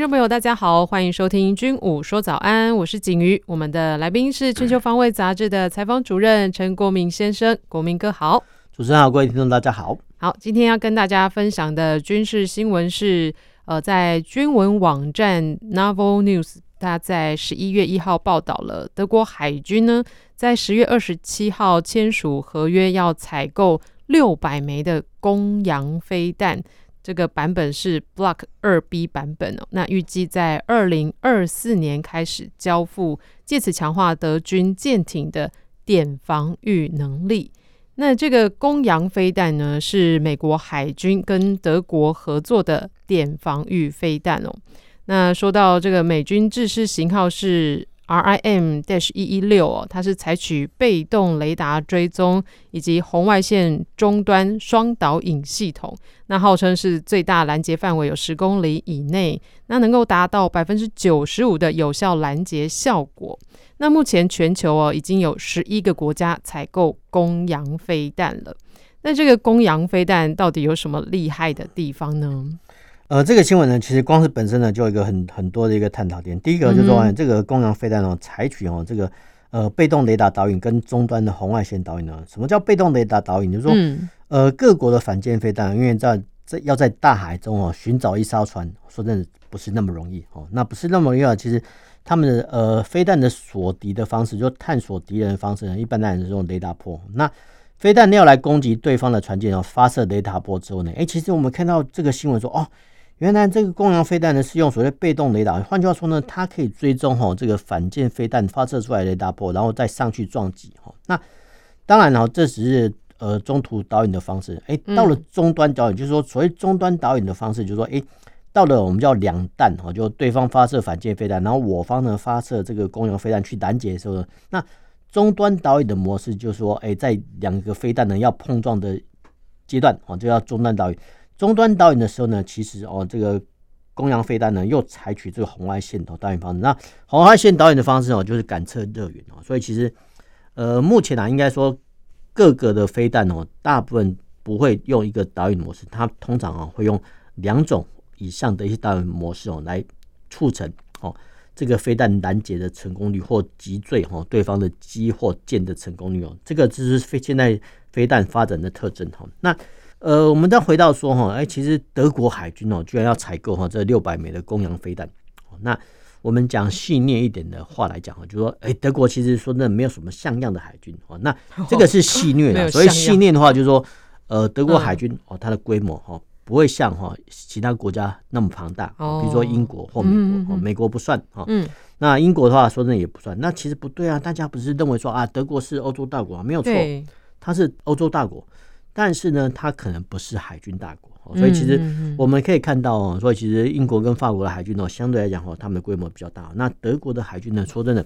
[0.00, 3.38] 听众朋友，大家好，欢迎收听《军武说早安》，我是景瑜。
[3.44, 8.42] 我们的来宾是《全球防卫杂志》的采访主任陈国民先生，国民哥好。
[8.72, 9.94] 主持人好，各位听众大家好。
[10.16, 13.30] 好，今天要跟大家分享的军事新闻是，
[13.66, 20.02] 呃，在军文网站 Novel News，他在十一月一号报道了德国海军呢，
[20.34, 26.62] 在十月二十七号签署合约，要采购六百枚的公羊飞弹。
[27.02, 35.50] 这个版本是 Block 二 B 版本哦，那预计在二零二四年开始交付，借此强化德军舰艇的
[35.84, 37.50] 点防御能力。
[37.96, 44.54] 那这个公羊飞弹呢，是美国海军跟德国合作的点防御飞弹哦。
[45.06, 47.86] 那说到这个美军制式型号是。
[48.10, 63.38] RIM-116 一一哦，它是采取被动雷达追踪以及红外线终端双导引系统，那号称是最大拦截范围有十公里以内，那能够达到百分之九十五的有效拦截效果。
[63.76, 68.52] 那目前全球哦已经有十一个国家采购公羊飞弹了。
[69.02, 72.44] 那这个公羊飞弹到底有什么厉害的地方呢？
[73.10, 76.40] 呃，这个新闻呢，其实光是本身呢，就有一个很很多的一个探讨点。
[76.42, 79.10] 第一个就是说，嗯、这个公羊飞弹呢，采取哦这个
[79.50, 82.22] 呃被动雷达导引跟终端的红外线导引呢。
[82.28, 83.50] 什么叫被动雷达导引？
[83.50, 90.46] 就是说，嗯、呃，各国的反舰飞弹，因为在在要在大海中哦寻找一艘船，说真的不是那么容易哦。
[90.52, 91.34] 那不是那么容易啊。
[91.34, 91.60] 其实
[92.04, 97.00] 他们的呃飞弹的锁敌的方式，就探索敌人的方式呢，一般来讲是用雷达波。
[97.12, 97.28] 那
[97.76, 102.64] 飞弹要来攻击对方的船舰哦，发射雷达波之后呢，哎，其实我们看到这个新闻说哦。
[103.20, 110.90] 原来这个公羊飞弹呢，是用所谓被动雷达，换句话说呢，它可以追踪哈这个反舰飞弹发射出来的雷达波，然后再上去撞击哈。
[111.06, 111.20] 那
[111.84, 114.60] 当然哈，这只是呃中途导引的方式。
[114.66, 118.02] 哎，到了终端导引，就是说所谓终端导引的方式，就是说哎，
[118.54, 124.64] 到了我们叫两弹哈，就对方发射反舰飞弹，然后我方呢发射这个公羊飞弹去拦截的时候呢，那
[125.12, 128.98] 终端导引的模式就是说，哎，在两个飞弹呢要碰撞的
[129.66, 130.96] 阶段啊，就要终端导引。
[131.40, 133.40] 终端导引的时候呢，其实哦，这个
[133.94, 136.60] 公羊飞弹呢又采取这个红外线导引方式。
[136.60, 139.42] 那红外线导引的方式哦，就是感测热源哦。
[139.42, 139.90] 所以其实
[140.52, 141.74] 呃，目前啊，应该说
[142.34, 147.00] 各个的飞弹哦，大部分不会用一个导引模式，它通常啊会用
[147.36, 147.86] 两种
[148.18, 149.82] 以上的一些导引模式哦，来
[150.28, 150.70] 促成
[151.00, 151.16] 哦
[151.56, 156.36] 这个飞弹拦截的成功率或击坠哦对方的机或舰的成功率哦。
[156.44, 157.58] 这个就是飞现在
[157.90, 159.26] 飞弹发展的特征哈。
[159.40, 159.56] 那
[160.00, 165.08] 呃，我们再回到说哈，哎，其实德国海军哦，居然要采购哈这六百枚的公羊飞弹。
[165.60, 165.78] 那
[166.22, 171.18] 我们讲细腻一点的话来讲哈，就说，哎，德国其实说真的没有什么像样的海军哦。
[171.18, 171.34] 那
[171.68, 173.84] 这个是戏谑的，所以戏谑的话就是说，
[174.28, 181.46] 呃，德国海军哦，它的规模哈不会像哈其他国家那么庞大，比如说英国或美国，美国不算哈。
[181.98, 183.38] 那英国的话说真的也不算。
[183.38, 186.72] 那其实不对啊，大家不是认为说啊，德国是欧洲大国，没有错，
[187.38, 188.42] 它是欧洲大国。
[189.02, 191.80] 但是呢，它可能不是海军大国，所以其实
[192.18, 196.52] 我们可以看到哦，所以其实英国跟法国的海军哦，相对来讲哦，他们的规模比较大。
[196.54, 198.04] 那德国的海军呢，说真的，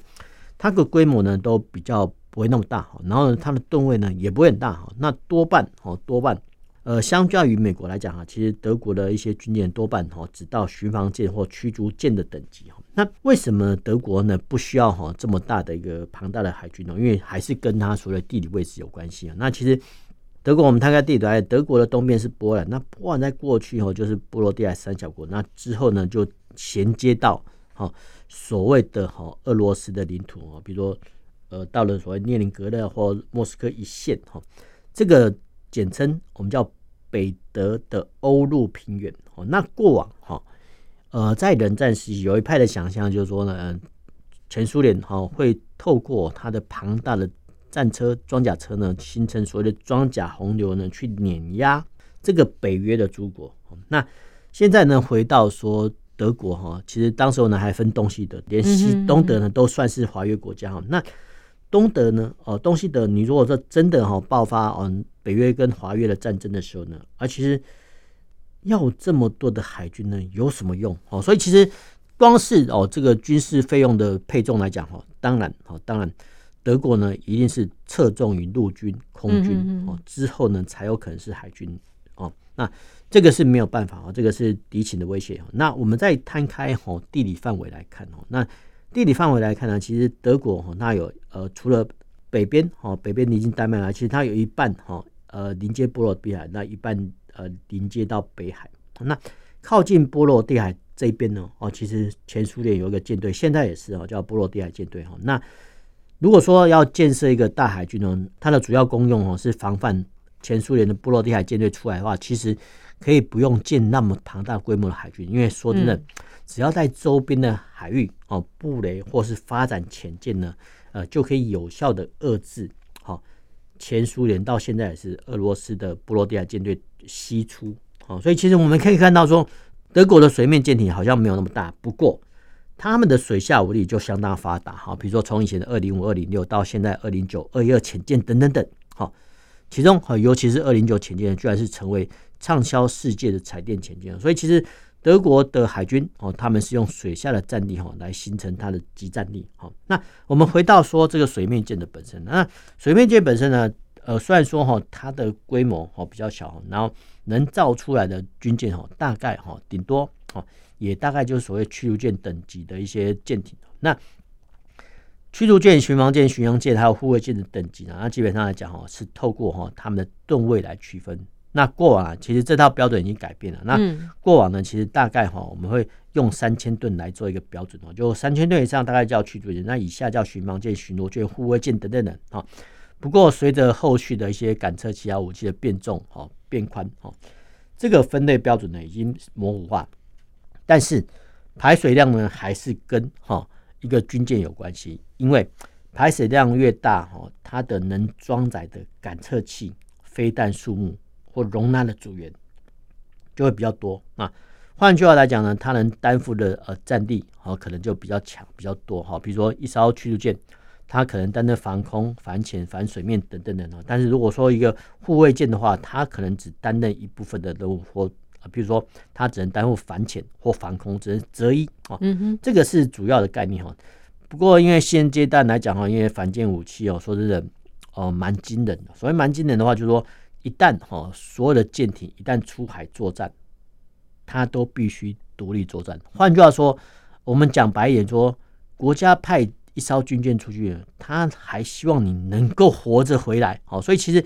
[0.57, 4.89] 它的规模呢都比较不会那么大，然后呢，它的吨位呢也不会很大哈。
[4.97, 6.41] 那多半哦，多半
[6.85, 12.77] 呃，相较于美国来讲哈，其实德国的一些军舰多半哈只到巡防舰或驱逐舰的等级哈。
[12.95, 16.95] 那为什么德国呢不需要哈这么大的一个庞大的海军呢？
[16.97, 19.35] 因为还是跟它所谓地理位置有关系啊。
[19.37, 19.77] 那其实。
[20.45, 27.43] 德国，我们摊开地图来，德国的东边是波兰，那波兰在过去后就是波罗的海三小国，那之后呢就衔接到
[27.73, 27.91] 哈
[28.29, 30.99] 所谓的哈俄罗斯的领土哦，比如说
[31.49, 34.39] 呃到了所谓列宁格勒或莫斯科一线哈，
[34.93, 35.35] 这个
[35.71, 36.71] 简称我们叫
[37.09, 39.47] 北德的欧陆平原哦。
[39.47, 40.43] 那过往哈
[41.09, 43.81] 呃在冷战时期有一派的想象就是说呢，
[44.51, 47.27] 前苏联哈会透过它的庞大的
[47.75, 51.85] 战车、装甲车呢，形成所谓的装甲洪流呢，去碾压
[52.23, 53.53] 这个北约的诸国。
[53.89, 54.07] 那
[54.53, 60.81] 现在呢，回到说德国哈，其实当时呢还分东西德，连西东德呢都算是华约国家哈。
[60.89, 61.03] 那
[61.69, 67.61] 东德呢，哦，东西德，你如果说真的哈爆发嗯北约跟华约的战争的时候呢，而其实
[68.63, 70.97] 要这么多的海军呢，有什么用？
[71.09, 71.69] 哦，所以其实
[72.17, 76.09] 光是哦这个军事费用的配重来讲哈，当然哦，当然。
[76.65, 81.79] 德国呢一定是侧重于陆军、空军哦，之后呢才有可能是海军
[82.17, 82.33] 哦。
[82.57, 82.69] 那
[83.11, 85.41] 这个是没有办法哦，这个是敌情的威胁。
[85.53, 88.45] 那我们再摊开哦地理范围来看哦，那
[88.93, 91.87] 地理范围来看呢，其实德国哈它有呃除了
[92.31, 96.97] 北边哈北边临近丹麦啊，其实它有一半哈呃临接波罗的海，那一半
[97.35, 98.71] 呃临接到北海。
[99.01, 99.19] 那
[99.61, 105.19] 靠近波罗的海这边呢哦，其实前苏联有一个舰队，现在也是哦叫波罗的海舰队哈。
[105.21, 105.41] 那
[106.19, 110.05] 如果说要建设一个大海军呢，它的主要功用哦是防范
[110.43, 112.57] 前苏联的波罗的海舰队出来的话，其实
[112.99, 115.95] 可以不用建那么庞大规模的海军，因为说真的。
[115.95, 116.05] 嗯
[116.47, 120.55] 只要在周边的海域哦布雷或是发展潜舰呢，
[120.93, 122.71] 呃，就可以有效的遏制
[123.01, 123.23] 好
[123.79, 127.75] 前苏联到现在也是俄罗斯的波罗的海舰队西出
[128.09, 129.49] 哦，所以其实我们可以看到说，
[129.91, 132.21] 德国的水面舰艇好像没有那么大，不过
[132.77, 139.11] 他们的水下武力就相当发达哈，比如说从以前的二零五、二零六到现在二零九、二一二潜舰等等等，哈，
[139.71, 142.09] 其中尤其是二零九潜舰居然是成为
[142.41, 144.65] 畅销世界的彩电潜舰，所以其实。
[145.05, 149.47] 德国的海军哦，他们是用水下的战力哈来形成它的集战力。
[149.55, 152.49] 哈，那我们回到说这个水面舰的本身，那
[152.79, 153.71] 水面舰本身呢，
[154.07, 156.91] 呃，虽然说哈它的规模哈比较小，然后
[157.25, 160.43] 能造出来的军舰哈大概哈顶多哦
[160.79, 163.57] 也大概就是所谓驱逐舰等级的一些舰艇。
[163.81, 163.97] 那
[165.33, 171.19] 驱逐舰、巡防舰、巡洋舰还有护卫舰的等级呢，那基本上来讲哈是透过哈他们的吨位来区分。
[171.57, 173.61] 那过往啊，其实这套标准已经改变了。
[173.65, 173.79] 那
[174.21, 182.45] 过往呢，其实大概哈，我们会用三千吨来做一个标准哦，就三千吨以上大概叫驱逐舰，那以下叫巡防舰、巡逻舰、护卫舰等等等啊。
[182.99, 187.13] 不过随着后续的一些感测器啊武器的变重、哦变宽、哦，
[187.77, 189.89] 这个分类标准呢已经模糊化。
[190.67, 191.05] 但是
[191.57, 193.49] 排水量呢还是跟哈
[193.81, 195.49] 一个军舰有关系，因为
[195.93, 200.97] 排水量越大哈，它的能装载的感测器、飞弹数目。
[201.37, 202.33] 或容纳的组员
[203.35, 204.33] 就会比较多啊。
[204.77, 209.19] 换句话来讲呢，它能担负的呃战力啊，可能就比较强、比较多哈。
[209.19, 210.39] 比如说一艘驱逐舰，
[210.87, 213.83] 它可能担任防空、反潜、反水面等等等等。
[213.85, 218.09] 但是如果说一个护卫舰的话，它可能只担任一部分的任务，或
[218.45, 221.97] 啊，比如说它只能担负反潜或防空，只能择一啊。
[222.03, 223.75] 嗯哼，这个是主要的概念哈。
[224.29, 227.43] 不过因为现阶段来讲哈，因为反舰武器哦，说真的
[227.95, 228.91] 哦，蛮惊人的。
[228.95, 230.07] 所谓蛮惊人的话，就是说。
[230.45, 233.33] 一旦哈所有的舰艇一旦出海作战，
[234.27, 235.99] 它都必须独立作战。
[236.15, 236.79] 换句话说，
[237.25, 238.39] 我们讲白一点说，
[238.77, 239.41] 国家派
[239.73, 243.59] 一艘军舰出去，他还希望你能够活着回来。
[243.65, 244.23] 好，所以其实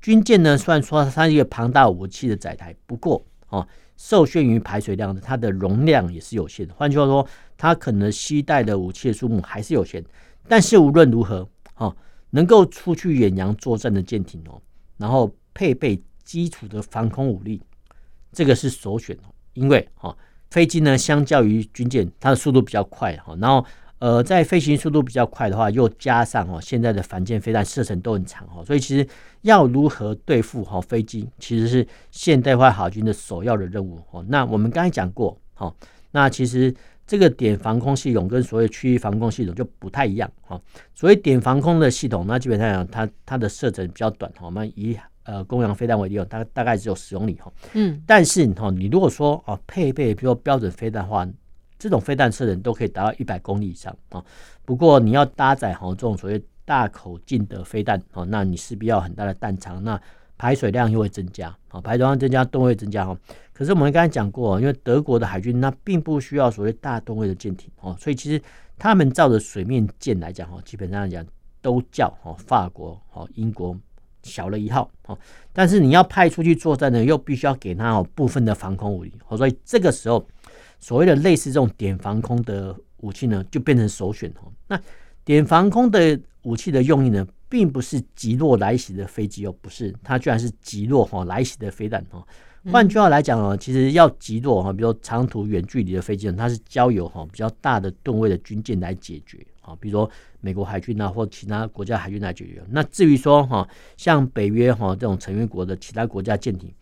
[0.00, 6.74] 军舰呢，虽然说它是一个庞大武器的载台，不过哦，受限于排水量，它的容量也是有限的。
[6.74, 7.24] 换句话说，
[7.56, 10.02] 它可能携带的武器数目还是有限。
[10.48, 11.94] 但是无论如何，哦，
[12.30, 14.60] 能够出去远洋作战的舰艇哦，
[14.96, 15.30] 然后。
[15.52, 17.60] 配备基础的防空武力，
[18.32, 20.16] 这个是首选哦，因为哈
[20.48, 23.36] 飞机呢，相较于军舰，它的速度比较快哈。
[23.40, 23.66] 然后
[24.00, 29.06] 呃，在飞行速度比较快的话，又加上哦现在的反舰飞弹射程都很长哦，所以其实
[29.42, 34.24] 要如何对付哈飞机，其实是现代化海军的首要的任务哦。
[34.26, 35.70] 那我们刚才讲过哈，
[36.10, 36.74] 那其实
[37.06, 40.58] 这个点防空系统跟所谓区域防空系统就不太一样哈。
[40.94, 47.52] 所谓点防空的系统，那基本上讲它它的射程比较短哈，我们以呃，公羊飞弹为例哦，大大概只有十公里哈。
[47.74, 51.28] 嗯，但是哈，你如果说哦，配备比如说标准飞弹的话，
[51.80, 54.24] 这种飞弹射程都可以达到一百公里以上啊。
[54.64, 60.00] 不过你要搭载哈这种所谓大口径的飞弹哦，那你势必要很大的弹仓，那
[60.38, 63.18] 排水量又会增加啊，排水量增加，吨位增加哈。
[63.52, 68.40] 可是我们刚才讲过，因为德国的海军那并不需要所谓大吨位的舰艇哦，所以其实
[68.78, 71.26] 他们造的水面舰来讲哈，基本上来讲
[71.60, 73.76] 都叫哦法国哦英国。
[74.22, 75.18] 小了一号哦，
[75.50, 80.22] 但是你要派出去作战呢，又必须要给他哦部分的防空武力，所以这个时候
[80.80, 84.50] 所谓的类似这种点防空的武器呢，就变成首选哦。
[84.66, 84.80] 那
[85.24, 92.26] 点防空的武器的用意呢，并不是击落来袭的飞机哦，不是，它居然是击落哈来袭的飞弹哦。
[92.70, 99.38] 换句话来讲哦，其实要击落哈，比如说长途远距离的飞机呢，它是交由哈比较大的吨位的军舰来解决。
[99.62, 100.10] 啊，比如说
[100.40, 102.62] 美国海军啊，或其他国家海军来解决。
[102.70, 106.72] 那至于说哈，像北约哈这种成员国的其他国家舰艇，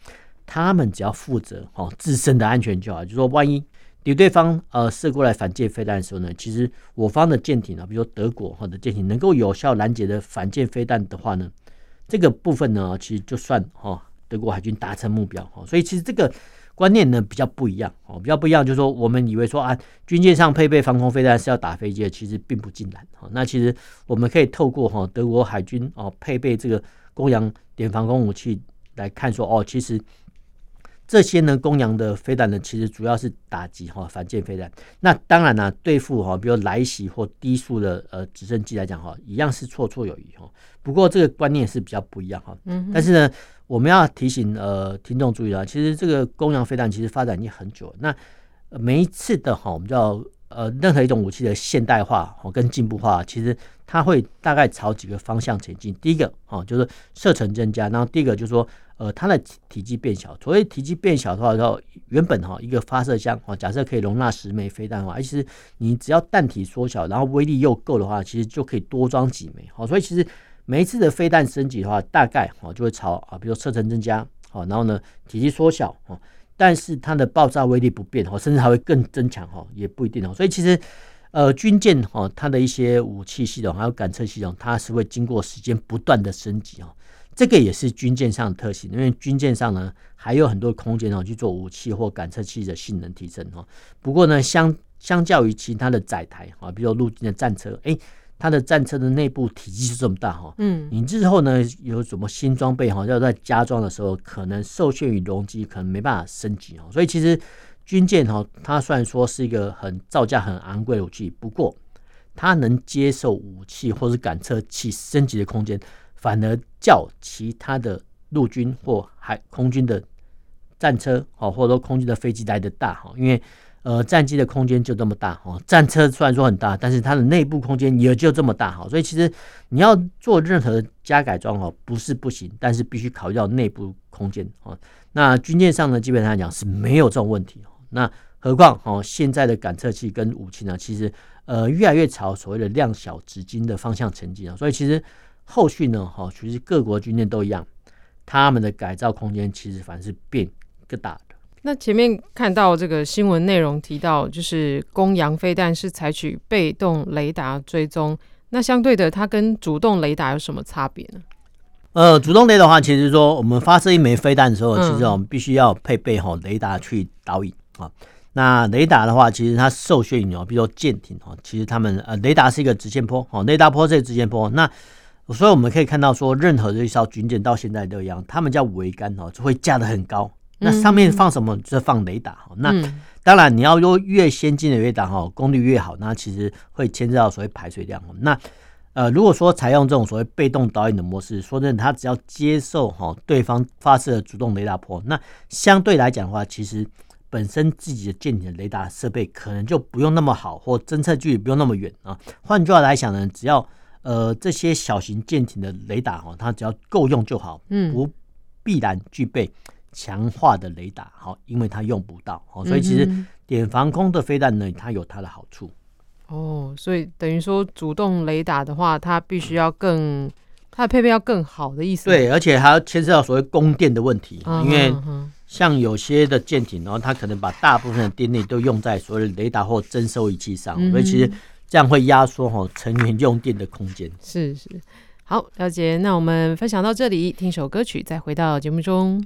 [0.47, 3.05] 他们只要负责哈自身的安全就好。
[3.05, 3.63] 就是说万一
[4.09, 11.51] 敌对方呃射过来反舰飞弹的时候呢，其实我方的舰艇啊，比如说德国或者舰艇能够有效拦截的反舰飞弹的话呢，
[12.09, 15.63] 这个部分呢，其实就算哈德国海军达成目标哈。
[15.67, 16.33] 所以其实这个
[16.75, 23.29] 观念呢比较不一样哦，比较不一样，就是说我们以为说啊，军舰上配备防空飞弹是要打飞机的，其实并不尽然哈。
[23.33, 28.59] 那其实我们可以透过哈德国海军哦配备这个公羊点防空武器
[28.95, 30.01] 来看说哦，其实。
[31.09, 34.71] 这些呢，公羊的飞弹呢，其实主要是打击哈反舰飞弹。
[35.01, 40.47] 那当然呢、啊，对付哈，比如来袭或低速的呃直升机来讲哈，一样是绰绰有余哈。
[40.83, 42.55] 不过这个观念是比较不一样哈。
[42.67, 42.91] 嗯。
[42.93, 43.31] 但是呢，
[43.67, 47.97] 我们要提醒呃听众注意啊，其实这个公羊飞弹其实发展已经很久了。
[48.01, 48.15] 那
[48.79, 55.95] 每一次的哈，我们叫呃任何一种武器的现代化哦跟进步化，其实它会大概朝几个方向前进。
[56.03, 58.69] 第一个哈就是射程增加，然后第一个就是说。
[58.99, 59.39] 呃，它的
[59.69, 60.37] 体积变小。
[60.43, 65.47] 所谓体积变小的话，然后原本哈一个发射箱哦，假设可以容纳十枚飞弹的话，其实
[65.79, 69.67] 你只要弹体缩小，然后威力又够的话，其实就可以多装几枚。
[69.73, 70.27] 好，所以其实
[70.65, 76.21] 每一次的飞弹升级的话，大概哦就会朝啊，比如说射程增加，好，然后呢体积缩小哦，
[76.57, 80.35] 但是它的爆炸威力不变哦，甚至还会更增强哈，也不一定哦。
[80.35, 80.77] 所以其实
[81.31, 86.89] 呃军舰哈它的一些武器系统还有感测系统，它是会经过时间不断的升级哦。
[87.39, 93.65] 这个也是军舰上的特性，因为军舰上呢还有很多空间哦去做武器或感测器的性能提升哦。
[94.01, 97.97] 不过呢，相相较于其他的载台啊，比如陆军的战车，哎，
[98.41, 106.91] 它的战车的内部体积是这么大哈，嗯，你日后呢有什么新装备哈，要在加装的时候，可能受限于容积，可能没办法升级哦。
[106.91, 107.41] 所以其实
[107.85, 111.73] 军舰哈，它虽然说是一个很造价很昂贵的武器，不过
[112.35, 115.79] 它能接受武器或是感测器升级的空间。
[116.21, 120.03] 反而较其他的陆军或海空军的
[120.79, 123.41] 战车哦，或者说空军的飞机来的大哈，因为
[123.83, 129.33] 呃战机的空间就这么大哈，战车虽然说很大，但是它的内部空间也就这么大哈，所以其实
[129.69, 134.77] 你要做任何加改装哦，不是不行，但是必须考虑到内部空间哦。
[135.13, 137.63] 那军舰上呢，基本上来讲是没有这种问题。
[137.91, 138.11] 那
[138.41, 141.13] 何况哦，现在的感测器跟武器呢，其实
[141.45, 145.03] 呃越来越朝所谓的量小质精的方向前进啊，所以其实。
[145.51, 146.05] 后续呢？
[146.05, 147.67] 哈，其实各国军舰都一样，
[148.27, 150.47] 他们的改造空间其实反而是变
[150.87, 151.35] 更大的。
[151.63, 158.17] 那前面看到这个新闻内容提到，就是公羊飞弹是采取被动雷达追踪，
[158.51, 161.21] 那相对的，它跟主动雷达有什么差别呢？
[161.95, 167.91] 呃，主动雷达的话，其实说我们发射一枚飞弹的时候，其实我们必须要配备哈雷达去导引啊。
[168.35, 174.71] 那雷达的话，其实它受限于哦，比如说舰艇哈，其实他们呃雷达是一个直线波哦，雷达波是直线波那。
[175.35, 180.31] 所以我们可以看到，说任何的一艘军舰到现在都一样，他们叫桅杆哦，就会架得很高。
[180.59, 181.57] 那上面放什么？
[181.59, 182.39] 就是放雷达。
[182.57, 182.73] 那
[183.23, 188.03] 当然，你要用越先进的雷达哈，功率越好，那其实会牵涉到所谓排水量。
[188.21, 188.37] 那
[188.95, 196.85] 呃，如果说采用这种所谓被动导引的模式，说真的，它只要接受哈对方发射的主动雷达波，那相对来讲的话，其实
[197.31, 202.19] 本身自己的舰艇的雷达设备可能就不用那么好，或侦测距离不用那么远啊。
[202.43, 203.65] 换句话来讲呢，只要
[204.09, 208.09] 呃，这些小型舰艇的雷达哈，它只要够用就好，嗯，不
[208.63, 209.51] 必然具备
[209.93, 213.07] 强化的雷达，好，因为它用不到，好，所以其实
[213.47, 215.71] 点防空的飞弹呢，它有它的好处。
[216.29, 220.31] 哦，所以等于说主动雷达的话，它必须要更，
[220.71, 222.07] 它的配备要更好的意思。
[222.07, 224.91] 对，而且还要牵涉到所谓供电的问题，因为
[225.47, 231.31] 像有些的舰艇，然后它可能把大部分的电力都用在所谓的雷达或侦收仪器上，所以其实。
[231.69, 234.11] 这样会压缩哈成员用电的空间。
[234.23, 234.69] 是是，
[235.25, 235.99] 好，了解。
[235.99, 239.23] 那我们分享到这里，听首歌曲，再回到节目中。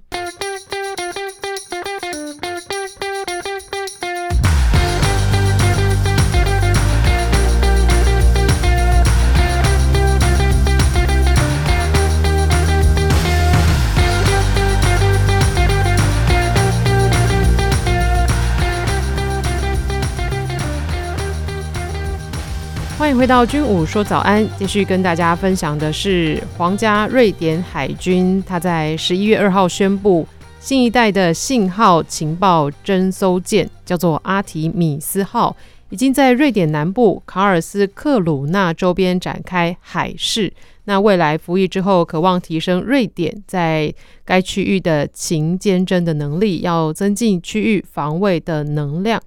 [23.22, 30.26] 回到军武说早安，继续跟大家分享的是皇家瑞典海军，他在十一月二号宣布，
[30.58, 35.56] 新一代的信号情报侦搜舰叫做阿提米斯号，
[35.90, 40.52] 已经在瑞典南部卡尔斯克鲁纳周边展开海试。
[40.86, 49.22] 那未来服役之后，渴望提升瑞典在该区域的情监侦的能力，要增进区域防卫的能量。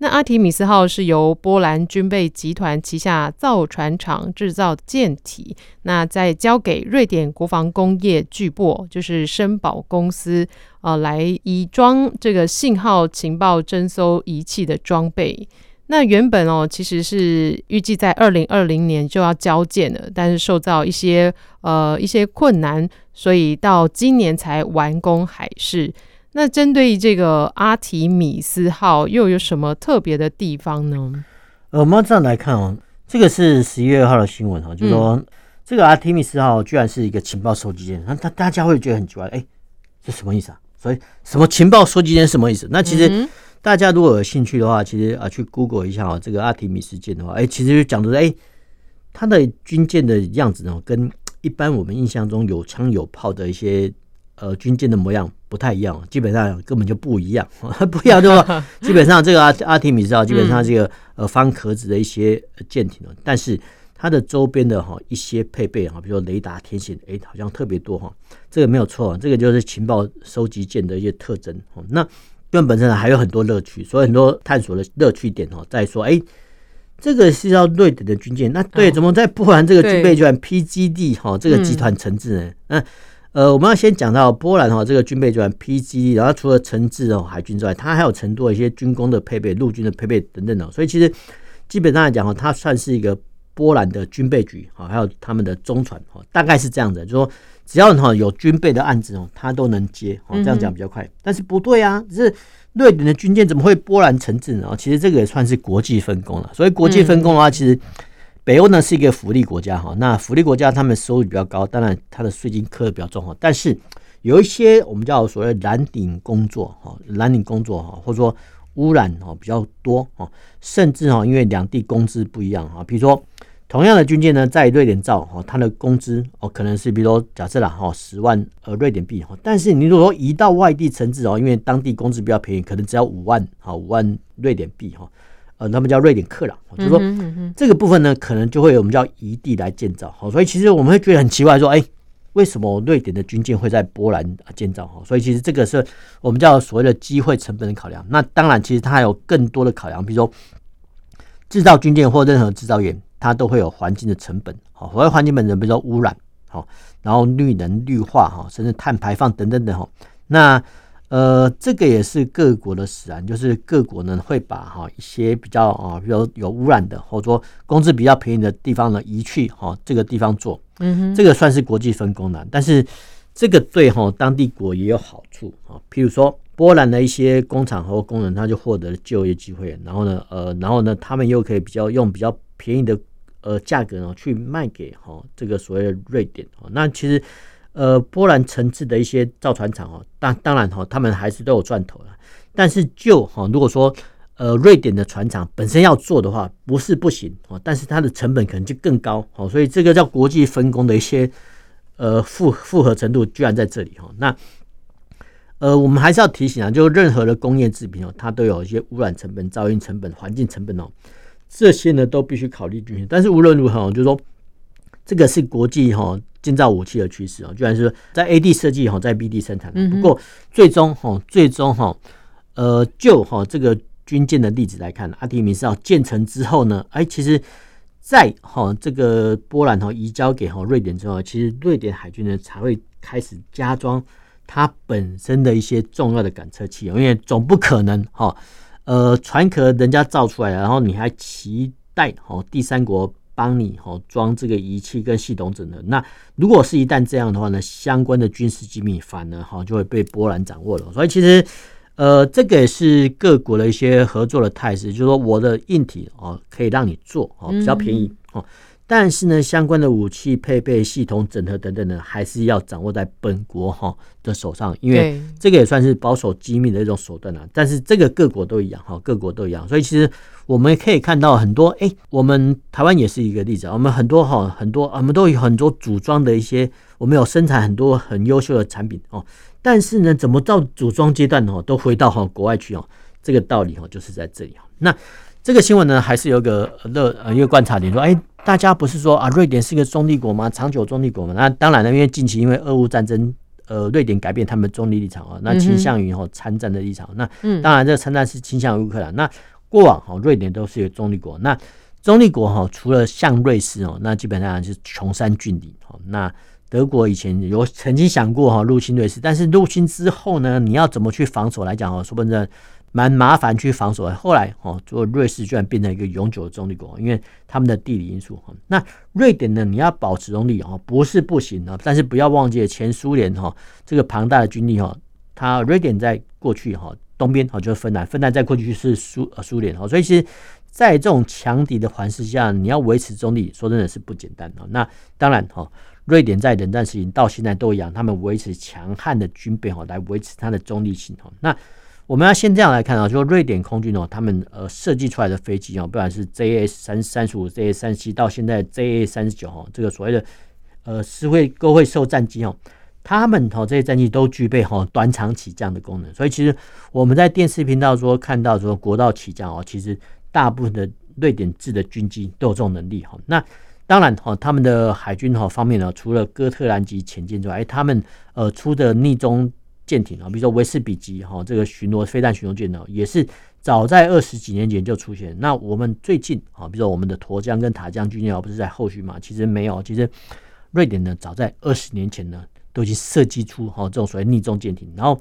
[0.00, 10.46] 那阿提米斯号是由波兰军备集团旗下造船厂制造舰体，那再交给瑞典国防工业巨擘，就是申宝公司，
[10.82, 15.48] 呃，来以装这个信号情报侦搜仪器的装备。
[15.88, 25.92] 那原本哦，其实是预计在二零二零年就要交舰了，但是受到一些呃一些困难，所以到今年才完工海试。
[26.38, 31.24] 那针对这个阿提米斯号又有什么特别的地方呢？
[31.70, 32.76] 呃，我们这样来看哦，
[33.08, 35.26] 这个是十一月二号的新闻哈，就是说、嗯、
[35.64, 39.44] 这个阿提米斯号居然是一个情报收集舰，那大大家会觉得很奇怪，哎，
[40.00, 40.60] 这什么意思啊？
[40.80, 42.68] 所以什么情报收集舰什么意思？
[42.70, 43.28] 那其实
[43.60, 48.32] 大家如果有兴趣的话，其实啊去 Google 一下啊，这个阿提米斯舰的话，哎，其实就讲的是哎，
[49.12, 53.92] 它的军舰的样子呢，跟一般我们印象中有枪有炮的一些。
[54.40, 57.46] 呃，军舰的模样不太一样，基本上根本就不一样，
[57.90, 58.64] 不一样对吧？
[58.80, 63.58] 基本上这个阿阿提米斯号基本上这个呃方壳子的一些舰艇，但是
[63.94, 68.12] 它的周边的哈一些配备哈，比如说雷达、天线，哎，好像特别多哈。
[68.50, 71.60] 这个没有错，这个就是情报收集舰的一些特征。
[71.88, 72.06] 那
[72.50, 76.20] 根本身还有很多乐趣，所以很多探索的乐趣点哦，在说哎，
[77.00, 82.52] 这个是要瑞典的军舰，那对，怎么在波兰这个军备专员 PGD 哈这个集团承制呢？
[82.68, 82.84] 嗯。
[83.32, 91.12] 呃，我们要先讲到波兰哈，这个军备集团 PGD，然后除了承制哦海军之外，它还有承多一些军工的配备、陆军的配备等等的，所以其实
[91.68, 93.16] 基本上来讲哈，它算是一个
[93.52, 97.30] 波兰的军备局哈，还有他们的中船哈，大概是这样子，就是说
[97.66, 101.08] 只要哈有军备的案子哦，它都能接哦，这样讲比较快。
[101.22, 102.34] 但是不对啊，只是
[102.72, 104.74] 瑞典的军舰怎么会波兰承制呢？
[104.78, 107.78] 其实这个也算是国际分工了，所以国际分工的话，其实。
[108.48, 113.36] 北欧呢是一个福利国家哈，那福利国家他们收入比较高，当然它的税金课的比较重哈。
[113.38, 113.78] 但是
[114.22, 118.34] 有一些我们叫所谓蓝领工作哈，蓝领工作哈，或者说
[118.76, 120.26] 污染哈比较多哈，
[120.62, 123.22] 甚至哈因为两地工资不一样哈，比如说
[123.68, 135.06] 同样的军舰呢，在瑞典造哈，它的工资哦可能是比如说假设啦哈十万呃瑞典币哈，但是你如果说移到外地承制哦，因为当地工资比较便宜，可能只要五万哈五万瑞典币哈。
[135.58, 137.00] 呃，他们叫瑞典克朗，就是说
[137.56, 141.84] 这个部分呢，可能就会有我们叫移地来建造，好，所以其实我们会觉得很奇怪，说，哎，
[142.34, 144.24] 为什么瑞典的军舰会在波兰
[144.54, 144.86] 建造？
[144.86, 145.84] 哈，所以其实这个是
[146.20, 148.06] 我们叫所谓的机会成本的考量。
[148.08, 150.32] 那当然，其实它还有更多的考量，比如说
[151.48, 156.64] 制造军舰或任何制造业，它都会有环境的成本，好，所谓环境本身，比如说污染，好，
[157.02, 159.88] 然后绿能、绿化，哈，甚至碳排放等等等，哈，
[160.28, 160.62] 那。
[161.08, 172.84] 呃，这个也是各国的使然，就是各国呢会把哈一些比较啊，比如有污染的，或者说工资比较便宜的地方呢移去哈这个地方做，嗯哼，这个算是国际分工的，但是
[173.34, 182.98] 这个对哈当地国也有好处啊，譬如说波兰的一些工厂和工人他就获得了就业机会，然后呢，呃，然后呢，他们又可以比较用比较便宜的
[183.40, 187.22] 呃价格呢去卖给哈这个所谓的瑞典啊，那其实。
[187.78, 192.06] 呃，波兰承制的一些造船厂哦，当当然哈，他们还是都有赚头的。
[192.52, 193.94] 但是就哈，如果说
[194.34, 201.30] 呃，瑞典的船厂本身要做的话，不是不行哦，但是它的成本可能就更高哦，所以这个叫国际分工的一些
[201.98, 204.10] 呃复复合程度居然在这里哈。
[204.18, 204.34] 那
[205.58, 210.90] 呃，我们还是要提醒啊，就任何的工业制品哦，它都有一些污染成本、噪音成本、环境成本哦，
[211.48, 213.06] 这些呢都必须考虑进去。
[213.08, 214.18] 但是无论如何，就是说
[215.08, 216.16] 这个是国际哈。
[216.40, 219.72] 建造武器的趋势哦，居然是在 A D 设计哈，在 B D 生产。
[219.90, 220.18] 不过
[220.52, 221.94] 最终哈，最终哈，
[222.54, 227.42] 呃，就哈这个军舰的例子来看，阿提米斯号建成之后呢，哎，其实，
[228.00, 234.02] 在哈这个波兰哈移交给哈瑞典之后，其实瑞典海军呢才会开始加装
[234.46, 238.34] 它本身的一些重要的感测器，因为总不可能哈，
[238.84, 243.12] 呃，船壳人家造出来，然后你还期待哈第三国。
[243.38, 245.80] 帮你哈装这个仪器跟系统整合。
[245.86, 250.92] 那如果是一旦这样的话呢，相关的军事机密反而哈就会被波兰掌握了。
[250.92, 251.44] 所以其实
[251.94, 258.44] 呃，这个也是各国的一些合作的态势，就是说我的硬体哦可以让你做哦比较便宜哦。
[258.88, 267.46] 但是呢，相关的武器配备、系统整合等等呢，还是要掌握在本国哈的手上，因为这个也算是保守机密的一种手段啊。
[267.52, 269.68] 但是这个各国都一样哈，各国都一样。
[269.68, 270.10] 所以其实
[270.48, 273.74] 我们可以看到很多，哎，我们台湾也是一个例子啊。
[273.74, 279.22] 我们很多哈很多，我们都有很多组装的一些，我们有生产很多很优秀的产品哦。
[279.60, 282.82] 但是呢，怎么到组装阶段哦，都回到哈国外去哦？
[283.22, 284.56] 这个道理哈就是在这里。
[284.78, 284.94] 那
[285.42, 288.18] 这个新闻呢，还是有个乐呃一个观察点说，哎。
[288.44, 290.48] 大家不是说啊，瑞典是一个中立国吗？
[290.48, 291.34] 长久中立国嘛。
[291.34, 293.34] 那当然了，因为近期因为俄乌战争，
[293.66, 297.06] 呃，瑞典改变他们中立立场啊，那倾向于哈参战的立场。
[297.14, 297.28] 那
[297.60, 299.14] 当然，这个参战是倾向于乌克兰。
[299.14, 299.28] 那
[299.68, 301.38] 过往哈，瑞典都是一个中立国。
[301.38, 301.56] 那
[302.02, 305.72] 中立国哈，除了像瑞士哦，那基本上是穷山峻岭。
[306.06, 306.32] 那
[306.68, 312.48] 德国以前有曾经想过哈入侵瑞士，但是入侵之后呢，你要怎么去防守来讲哦，说不定。
[312.90, 318.34] 蛮麻烦去防守，后来哦，做瑞士居然变成一个永久的中立国，因为他们的地理因素。
[318.36, 323.54] 哈那瑞典呢，你要保持中立哦，不是不行啊，但是不要忘记前苏联哈
[323.84, 324.96] 这个庞大的军力哈，
[325.34, 330.24] 它瑞典在过去哈东边哦就是芬兰，芬兰在过去是苏呃苏联哈，所以其实
[330.70, 334.64] 在这种强敌的环视下，你要维持中立，说真的是不简单哈。
[334.70, 335.68] 那当然哈，
[336.04, 341.30] 瑞典在冷战时期到现在都一样，他们维持强悍的军备哈，来维持它的中立性哈。
[341.40, 341.54] 那
[342.06, 350.24] 我们要先这样来看啊，就瑞典空军哦，他们呃设计出来的飞机哦，不管是 JA 三三十五、JA 三十七，到现在 JA 三十九哈，这个所谓的
[350.84, 352.56] 呃是会都会受战机哦。
[353.04, 356.54] 他们哈这些战机都具备哈短场起降的功能，所以其实
[356.92, 359.98] 我们在电视频道说看到说国道起降哦，其实
[360.30, 363.18] 大部分的瑞典制的军机都有这种能力哈。
[363.24, 363.42] 那
[363.86, 368.02] 当然哈，他们的海军哈方面呢，除了哥特兰级潜舰之外，他们
[368.34, 369.50] 呃出的逆中
[369.86, 373.26] 舰艇啊，比如说维斯比级哈这个巡逻飞弹巡逻舰呢，也是
[373.62, 375.34] 早在二十几年前就出现。
[375.40, 379.18] 那我们最近啊，比如说我们的沱江跟塔江军舰哦不是在后续嘛？
[379.18, 380.06] 其实没有，其实
[380.72, 382.44] 瑞典呢早在二十年前呢。
[382.78, 385.20] 都去设计出哈这种所谓逆中舰艇，然后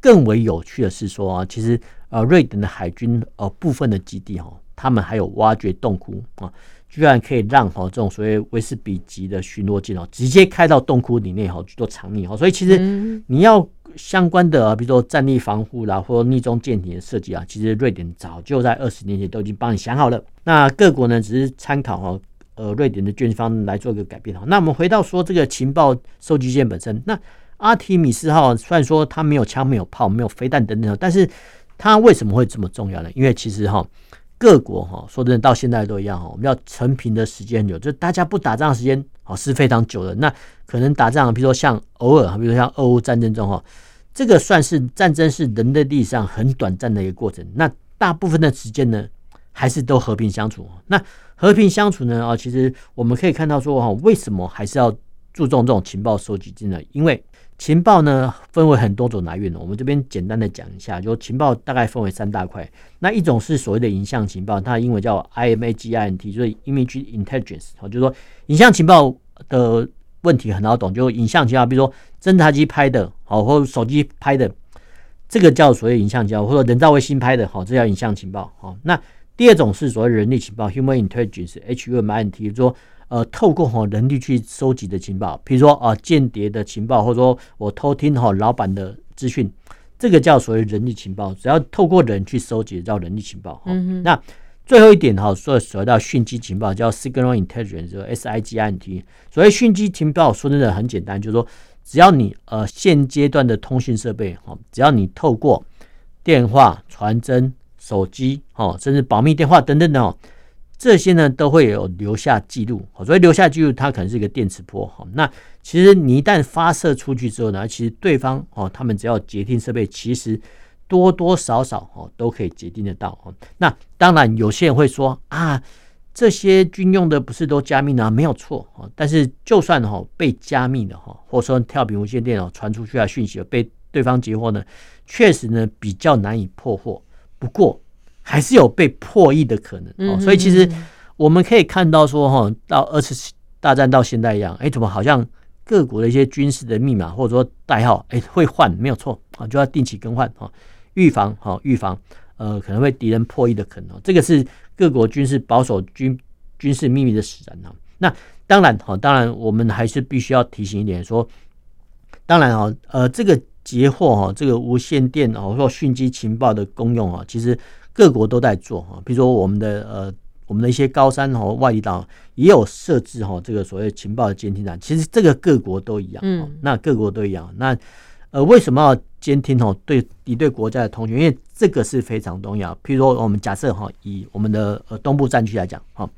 [0.00, 1.78] 更为有趣的是说啊，其实
[2.10, 6.52] 呃瑞典的海军呃部分的基地哈，他们还有挖掘洞窟啊，
[6.88, 12.78] 居然可以让哈这种所谓威士比级的巡逻舰哦，直接开到洞窟里面哈去做藏匿哈，所以其实
[13.26, 22.20] 你要相关的比如说战力防护啦，或者逆中舰艇的设计啊，其实瑞典早就在二十年前都已经帮你想好了，那各国呢只是参考哈。
[22.56, 24.44] 呃，瑞典的军方来做一个改变哈。
[24.46, 27.18] 那我们回到说这个情报收集舰本身，那
[27.58, 31.28] 阿提米斯号虽然说它没有枪、没有炮、没有飞弹等等，但是
[31.78, 33.10] 它为什么会这么重要呢？
[33.14, 33.86] 因为其实哈，
[34.38, 40.14] 各国哈说真的到现在都一样哈，我们要成平的时间很久，就大家不打仗的时间哦是非常久的。
[40.14, 40.32] 那
[40.66, 43.62] 可能打仗，比如说像偶尔，比如说像俄乌战争中哈，
[44.14, 47.46] 这个算是战争是人类历史上很短暂的一个过程。
[47.54, 49.06] 那大部分的时间呢，
[49.58, 50.68] 还是都和平相处。
[50.86, 51.02] 那
[51.34, 52.26] 和平相处呢？
[52.26, 54.94] 啊，其实我们可以看到说哈，为什么还是要
[55.32, 56.78] 注重这种情报收集呢？
[56.92, 57.22] 因为
[57.56, 59.58] 情报呢分为很多种来源呢。
[59.58, 62.70] 我们这边简单的讲一下，就情报大概分为三大块。
[62.98, 67.70] 那一种是所谓的影像情报，它的英文叫 IMAGINT，就是 Image Intelligence。
[67.88, 68.14] 就是说
[68.48, 69.14] 影像情报
[69.48, 69.88] 的
[70.20, 74.50] 问题很好懂，就影像情报，比如说侦察机拍的，好，或手机拍的，
[75.28, 78.52] 这个叫所谓影像情报，或者人造卫星拍的，好，这叫影像情报。
[78.58, 78.98] 好，那
[79.36, 82.74] 第二种是所谓人力情报 （human intelligence，H-U-M-I-N-T），说
[83.08, 89.48] 呃，透过哈人力去收集的情报，比如说啊间谍的情报，或者说我偷听哈老板的资讯，
[89.98, 91.32] 这个叫所谓人力情报。
[91.34, 93.62] 只要透过人去收集，叫人力情报。
[93.66, 94.02] 嗯。
[94.02, 94.20] 那
[94.64, 99.04] 最后一点哈，说所谓到讯息情报叫 signal intelligence，S-I-G-I-N-T。
[99.30, 101.46] 所谓讯息情报，说真的很简单，就是说
[101.84, 105.64] 只要你呃现阶段的通讯设备哈，只要你透过
[106.24, 107.52] 电话传真。
[107.86, 110.18] 手机哦，甚至保密电话等等等哦，
[110.76, 112.84] 这些呢都会有留下记录。
[113.04, 114.84] 所以留下记录，它可能是一个电磁波。
[114.86, 115.30] 哈，那
[115.62, 120.40] 其实你一旦发射出去之后呢，其实对方哦，他们只要截听设备，其实
[120.88, 123.32] 多多少少哦都可以截听得到哦。
[123.58, 125.62] 那当然有些人会说啊，
[126.12, 128.10] 这些军用的不是都加密呢？
[128.10, 128.66] 没有错。
[128.96, 134.60] 但是就算哈被加密的哈，或者说跳频无线电哦传出去的讯息被对方截获呢，
[135.06, 137.00] 确实呢比较难以破获。
[137.38, 137.80] 不过
[138.22, 140.68] 还是有被破译的可能哦，所以其实
[141.16, 145.24] 我们可以看到说哈，到二次大战到现在一样，哎，怎么好像
[145.64, 150.50] 各国的一些军事的密码或者说代号，哎，会换，没有错啊，就要定期更换哈，
[150.94, 151.98] 预防哈，预防
[152.36, 154.44] 呃可能会敌人破译的可能，这个是
[154.74, 156.18] 各国军事保守军
[156.58, 157.72] 军事秘密的使然啊。
[157.98, 158.12] 那
[158.46, 161.28] 当然哈，当然我们还是必须要提醒一点说，
[162.24, 163.40] 当然啊，呃，这个。
[163.66, 167.58] 截获哈，这个无线电哦，或讯息情报的功用啊，其实
[167.92, 169.02] 各国都在做哈。
[169.04, 170.14] 比如说我们的呃，
[170.46, 174.78] 我们的一些高山和外地岛也有设置哈，这个所谓情报的监听站。
[174.80, 177.52] 其实这个各国都一样，嗯，那各国都一样。
[177.56, 177.76] 那
[178.30, 179.76] 呃，为什么要监听哦？
[179.84, 182.72] 对敌对国家的通讯，因为这个是非常重要。
[182.84, 186.08] 譬如说，我们假设哈，以我们的呃东部战区来讲哈，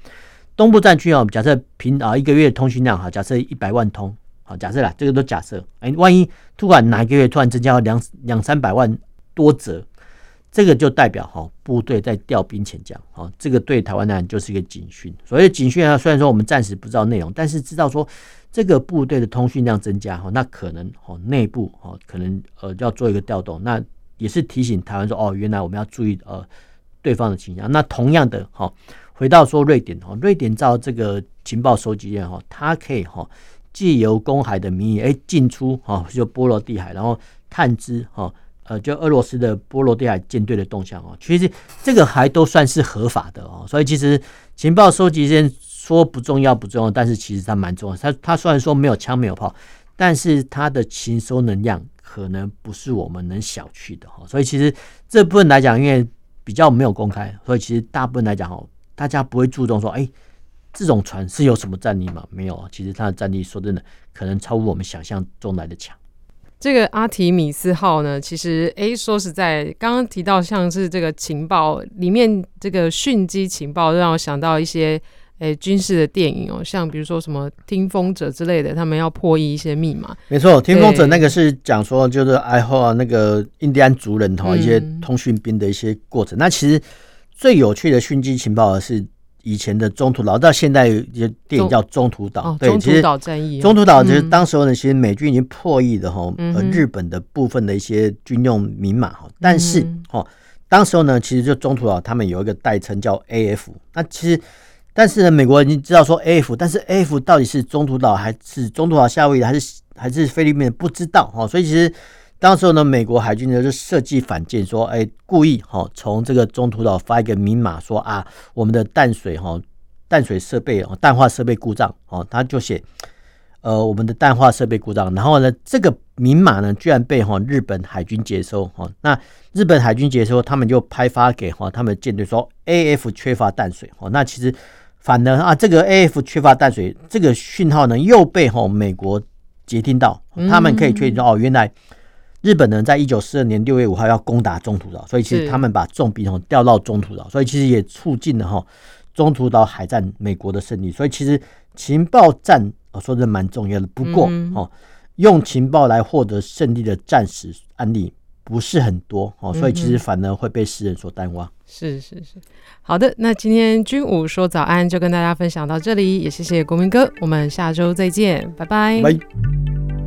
[0.55, 4.15] 东部战区啊，假设平啊一个月通讯量哈，假设一百万通。
[4.49, 5.63] 好，假设啦，这个都假设。
[5.81, 8.99] 哎，万一突然哪一个月突然增加两两三百万
[9.35, 9.85] 多则，
[10.51, 12.99] 这个就代表哈部队在调兵遣将。
[13.13, 15.15] 好，这个对台湾来讲就是一个警讯。
[15.23, 18.09] 所谓警讯啊，虽然说我们暂时不知道内容，但是知道说
[18.51, 23.79] 这个部队的通讯量增加哈，那可能哈内部哈可能呃要做一个调动，那
[24.17, 26.43] 也是提醒台湾说哦，原来我们要注意呃
[27.03, 27.71] 对方的倾向。
[27.71, 28.73] 那同样的哈，
[29.13, 33.29] 回到说瑞典哈，瑞典造这个情报收集舰哈，它可以哈。
[33.73, 38.33] 借由公海的名义，哎，进出哈，就波罗的海，然后探知哈，
[38.65, 41.17] 呃，就俄罗斯的波罗的海舰队的动向哦。
[41.21, 41.51] 其实
[41.83, 43.65] 这个还都算是合法的哦。
[43.69, 44.21] 所以其实
[44.57, 47.97] 情报收集先说不重要不重要，但是其实它蛮重要。
[47.97, 49.55] 它它虽然说没有枪没有炮，
[49.97, 54.27] 但是它的情收能量可能不是我们能小觑的哈。
[54.27, 54.75] 所以其实
[55.09, 56.07] 这部分来讲，因为
[56.45, 60.09] 比较没有公开，所以其实大部分来讲哦，大家不会注重说，哎，
[60.73, 62.25] 这种船是有什么战力吗？
[62.31, 65.97] 没有啊，其实它的战力说真的，可能超乎我们想象中来的强。
[66.61, 75.01] 这个阿提米斯号呢，其实哎，说实在，刚刚提到像是这个情报里面这个讯机情报，让我想到一些
[75.39, 80.17] 哎军事的电影哦，像比如说什么听风者之类的，他们要破译一些密码。
[80.27, 86.37] 没错，听风者那个是讲说就是爱好那个印第安族人哈一些通讯兵的一些过程。
[86.37, 86.81] 嗯、那其实
[87.31, 89.07] 最有趣的讯机情报的是。
[89.51, 100.27] 以前的中途岛到现在有电影叫中途岛，对，中途岛战役，中途岛其实当时候呢，其实美军已经破译的哈，呃，日本的部分的一些军用明码哈，但是哈，
[100.69, 104.41] 当时候呢，其实就中途岛他们有一个代称叫 AF，那其实
[104.93, 111.93] 但是呢，美国人已经知道说 AF，但是 AF 到底是中途岛还是中途岛夏威夷还是还是菲律宾不知道哈，所以其实。
[112.41, 118.25] 当时候呢，美国海军呢就设计反舰，说，哎、欸，故意哈从这个中途岛发一个明码，说啊，
[118.55, 119.61] 我们的淡水哈
[120.07, 122.81] 淡水设备哦淡化设备故障哦，他就写，
[123.63, 125.13] 呃，我们的淡化设备故障。
[125.17, 129.19] 然后呢，这个明码呢居然被哈日本海军接收哈，那
[129.53, 134.55] 日本海军接收，他们就派发给哈他们舰队说，AF 缺乏淡水哦，那其实
[134.99, 139.21] 反而啊，这个 AF 缺乏淡水这个讯号呢又被哈美国
[139.67, 141.69] 接听到，他们可以确定说哦，原来。
[142.41, 148.65] 日本人，在一九四二年六月五号要攻打中途岛，所以其实他们把重兵哦调到中途岛，所以其实也促进了哈
[149.13, 150.93] 中途岛海战美国的胜利。
[150.93, 151.41] 所以其实
[151.75, 154.71] 情报战我说的蛮重要的，不过哦
[155.17, 158.13] 用情报来获得胜利的战史案例
[158.45, 161.51] 不是很多哦，所以其实反而会被世人所淡忘。
[161.67, 162.37] 是是是，
[162.81, 169.03] 好的，那今天军武说早安就跟大家分享到这里，也谢谢国民哥，我们下周再见，拜拜。
[169.03, 169.98] 拜。